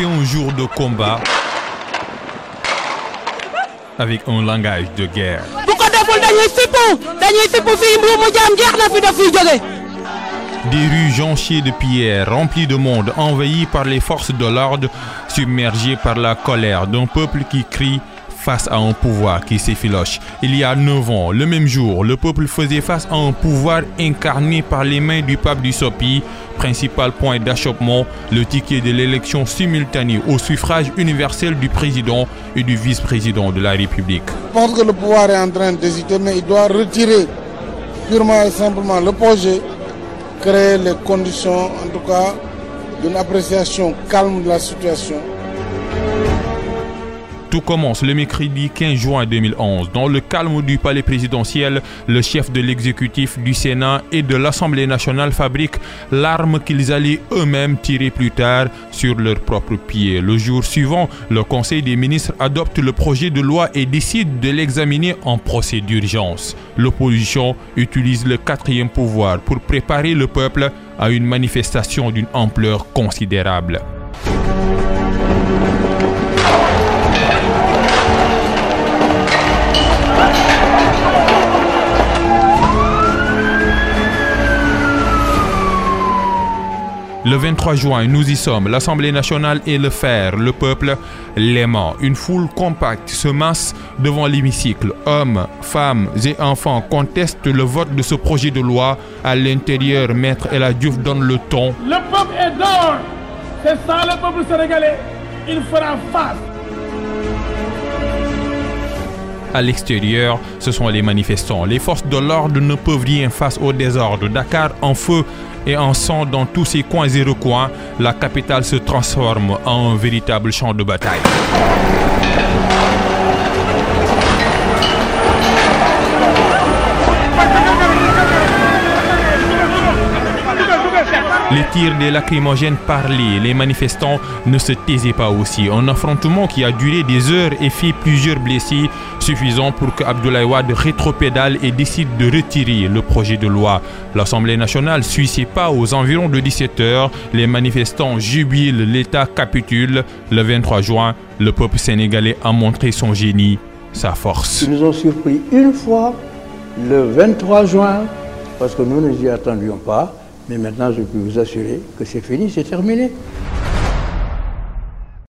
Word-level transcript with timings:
Un 0.00 0.24
jour 0.24 0.52
de 0.52 0.64
combat 0.64 1.18
avec 3.98 4.20
un 4.28 4.42
langage 4.42 4.84
de 4.96 5.06
guerre. 5.06 5.42
Des 10.70 10.76
rues 10.76 11.10
jonchées 11.10 11.62
de 11.62 11.72
pierres, 11.72 12.30
remplies 12.30 12.68
de 12.68 12.76
monde, 12.76 13.12
envahies 13.16 13.66
par 13.66 13.84
les 13.84 13.98
forces 13.98 14.32
de 14.32 14.46
l'ordre, 14.46 14.88
submergées 15.26 15.96
par 15.96 16.14
la 16.14 16.36
colère 16.36 16.86
d'un 16.86 17.06
peuple 17.06 17.42
qui 17.50 17.64
crie 17.64 18.00
face 18.48 18.66
à 18.70 18.78
un 18.78 18.94
pouvoir 18.94 19.44
qui 19.44 19.58
s'effiloche. 19.58 20.20
Il 20.42 20.56
y 20.56 20.64
a 20.64 20.74
neuf 20.74 21.10
ans, 21.10 21.32
le 21.32 21.44
même 21.44 21.66
jour, 21.66 22.02
le 22.02 22.16
peuple 22.16 22.46
faisait 22.46 22.80
face 22.80 23.06
à 23.10 23.14
un 23.14 23.32
pouvoir 23.32 23.82
incarné 24.00 24.62
par 24.62 24.84
les 24.84 25.00
mains 25.00 25.20
du 25.20 25.36
pape 25.36 25.60
du 25.60 25.70
Sopi. 25.70 26.22
Principal 26.56 27.12
point 27.12 27.38
d'achoppement, 27.38 28.06
le 28.32 28.46
ticket 28.46 28.80
de 28.80 28.90
l'élection 28.90 29.44
simultanée 29.44 30.22
au 30.26 30.38
suffrage 30.38 30.90
universel 30.96 31.58
du 31.58 31.68
président 31.68 32.26
et 32.56 32.62
du 32.62 32.74
vice-président 32.74 33.52
de 33.52 33.60
la 33.60 33.72
République. 33.72 34.30
Pense 34.54 34.72
que 34.72 34.82
le 34.82 34.94
pouvoir 34.94 35.28
est 35.28 35.38
en 35.38 35.50
train 35.50 35.74
d'hésiter, 35.74 36.18
mais 36.18 36.38
il 36.38 36.46
doit 36.46 36.68
retirer 36.68 37.26
purement 38.08 38.44
et 38.44 38.50
simplement 38.50 38.98
le 38.98 39.12
projet, 39.12 39.60
créer 40.40 40.78
les 40.78 40.94
conditions, 41.04 41.66
en 41.66 41.88
tout 41.92 42.06
cas, 42.06 42.34
d'une 43.02 43.16
appréciation 43.16 43.94
calme 44.08 44.42
de 44.42 44.48
la 44.48 44.58
situation. 44.58 45.16
Tout 47.50 47.62
commence 47.62 48.02
le 48.02 48.12
mercredi 48.12 48.68
15 48.68 48.94
juin 48.94 49.24
2011. 49.24 49.90
Dans 49.94 50.06
le 50.06 50.20
calme 50.20 50.60
du 50.60 50.76
palais 50.76 51.02
présidentiel, 51.02 51.80
le 52.06 52.20
chef 52.20 52.52
de 52.52 52.60
l'exécutif 52.60 53.38
du 53.38 53.54
Sénat 53.54 54.02
et 54.12 54.20
de 54.22 54.36
l'Assemblée 54.36 54.86
nationale 54.86 55.32
fabriquent 55.32 55.78
l'arme 56.12 56.60
qu'ils 56.60 56.92
allaient 56.92 57.20
eux-mêmes 57.32 57.78
tirer 57.78 58.10
plus 58.10 58.30
tard 58.30 58.66
sur 58.90 59.14
leurs 59.14 59.40
propres 59.40 59.76
pieds. 59.76 60.20
Le 60.20 60.36
jour 60.36 60.62
suivant, 60.62 61.08
le 61.30 61.42
Conseil 61.42 61.82
des 61.82 61.96
ministres 61.96 62.34
adopte 62.38 62.78
le 62.78 62.92
projet 62.92 63.30
de 63.30 63.40
loi 63.40 63.70
et 63.74 63.86
décide 63.86 64.40
de 64.40 64.50
l'examiner 64.50 65.16
en 65.24 65.38
procès 65.38 65.80
d'urgence. 65.80 66.54
L'opposition 66.76 67.56
utilise 67.76 68.26
le 68.26 68.36
quatrième 68.36 68.90
pouvoir 68.90 69.40
pour 69.40 69.60
préparer 69.60 70.12
le 70.12 70.26
peuple 70.26 70.70
à 70.98 71.08
une 71.08 71.24
manifestation 71.24 72.10
d'une 72.10 72.26
ampleur 72.34 72.92
considérable. 72.92 73.80
Le 87.24 87.36
23 87.36 87.74
juin, 87.74 88.04
nous 88.06 88.30
y 88.30 88.36
sommes. 88.36 88.68
L'Assemblée 88.68 89.10
nationale 89.10 89.60
est 89.66 89.76
le 89.76 89.90
fer, 89.90 90.36
le 90.36 90.52
peuple 90.52 90.96
l'aimant. 91.36 91.94
Une 92.00 92.14
foule 92.14 92.46
compacte 92.54 93.08
se 93.08 93.26
masse 93.26 93.74
devant 93.98 94.26
l'hémicycle. 94.26 94.92
Hommes, 95.04 95.46
femmes 95.60 96.08
et 96.24 96.40
enfants 96.40 96.80
contestent 96.80 97.46
le 97.46 97.64
vote 97.64 97.92
de 97.94 98.02
ce 98.02 98.14
projet 98.14 98.52
de 98.52 98.60
loi. 98.60 98.96
À 99.24 99.34
l'intérieur, 99.34 100.14
Maître 100.14 100.48
El 100.52 100.72
Diouf 100.74 100.98
donne 100.98 101.22
le 101.22 101.38
ton. 101.50 101.74
Le 101.84 101.96
peuple 102.10 102.34
est 102.38 102.56
dehors. 102.56 102.98
C'est 103.64 103.76
ça 103.86 104.02
le 104.04 104.20
peuple 104.20 104.44
sénégalais. 104.48 104.98
Il 105.48 105.60
fera 105.62 105.96
face. 106.12 106.47
À 109.58 109.62
l'extérieur, 109.62 110.38
ce 110.60 110.70
sont 110.70 110.86
les 110.86 111.02
manifestants. 111.02 111.64
Les 111.64 111.80
forces 111.80 112.06
de 112.06 112.16
l'ordre 112.16 112.60
ne 112.60 112.76
peuvent 112.76 113.02
rien 113.04 113.28
face 113.28 113.58
au 113.60 113.72
désordre. 113.72 114.28
Dakar 114.28 114.70
en 114.82 114.94
feu 114.94 115.24
et 115.66 115.76
en 115.76 115.94
sang 115.94 116.24
dans 116.26 116.46
tous 116.46 116.64
ses 116.64 116.84
coins 116.84 117.08
et 117.08 117.24
recoins, 117.24 117.68
la 117.98 118.12
capitale 118.12 118.62
se 118.62 118.76
transforme 118.76 119.58
en 119.64 119.90
un 119.90 119.96
véritable 119.96 120.52
champ 120.52 120.74
de 120.74 120.84
bataille. 120.84 121.18
Les 131.50 131.64
tirs 131.72 131.96
des 131.98 132.10
lacrymogènes 132.10 132.76
parlaient, 132.86 133.40
les 133.42 133.54
manifestants 133.54 134.20
ne 134.44 134.58
se 134.58 134.72
taisaient 134.72 135.14
pas 135.14 135.30
aussi. 135.30 135.70
Un 135.72 135.88
affrontement 135.88 136.46
qui 136.46 136.62
a 136.62 136.72
duré 136.72 137.04
des 137.04 137.32
heures 137.32 137.52
et 137.62 137.70
fait 137.70 137.94
plusieurs 138.02 138.38
blessés, 138.38 138.90
suffisant 139.18 139.72
pour 139.72 139.94
que 139.94 140.04
Abdoulaye 140.04 140.44
Wade 140.44 140.70
rétropédale 140.72 141.56
et 141.62 141.70
décide 141.70 142.08
de 142.18 142.26
retirer 142.26 142.88
le 142.88 143.00
projet 143.00 143.38
de 143.38 143.46
loi. 143.46 143.80
L'Assemblée 144.14 144.58
nationale 144.58 145.02
suit 145.02 145.46
pas 145.54 145.70
aux 145.70 145.94
environs 145.94 146.28
de 146.28 146.38
17 146.38 146.80
heures. 146.80 147.10
Les 147.32 147.46
manifestants 147.46 148.18
jubilent, 148.18 148.84
l'État 148.84 149.24
capitule. 149.24 150.04
Le 150.30 150.42
23 150.42 150.82
juin, 150.82 151.14
le 151.38 151.52
peuple 151.52 151.78
sénégalais 151.78 152.36
a 152.44 152.52
montré 152.52 152.92
son 152.92 153.14
génie, 153.14 153.58
sa 153.94 154.12
force. 154.12 154.62
Ils 154.62 154.70
nous 154.72 154.84
ont 154.84 154.92
surpris 154.92 155.40
une 155.50 155.72
fois 155.72 156.12
le 156.90 157.10
23 157.10 157.64
juin, 157.64 158.00
parce 158.58 158.74
que 158.74 158.82
nous 158.82 159.00
ne 159.00 159.08
nous 159.08 159.22
y 159.22 159.30
attendions 159.30 159.78
pas. 159.78 160.12
Mais 160.48 160.56
maintenant, 160.56 160.90
je 160.92 161.02
peux 161.02 161.18
vous 161.18 161.38
assurer 161.38 161.80
que 161.98 162.04
c'est 162.04 162.22
fini, 162.22 162.50
c'est 162.50 162.64
terminé. 162.64 163.10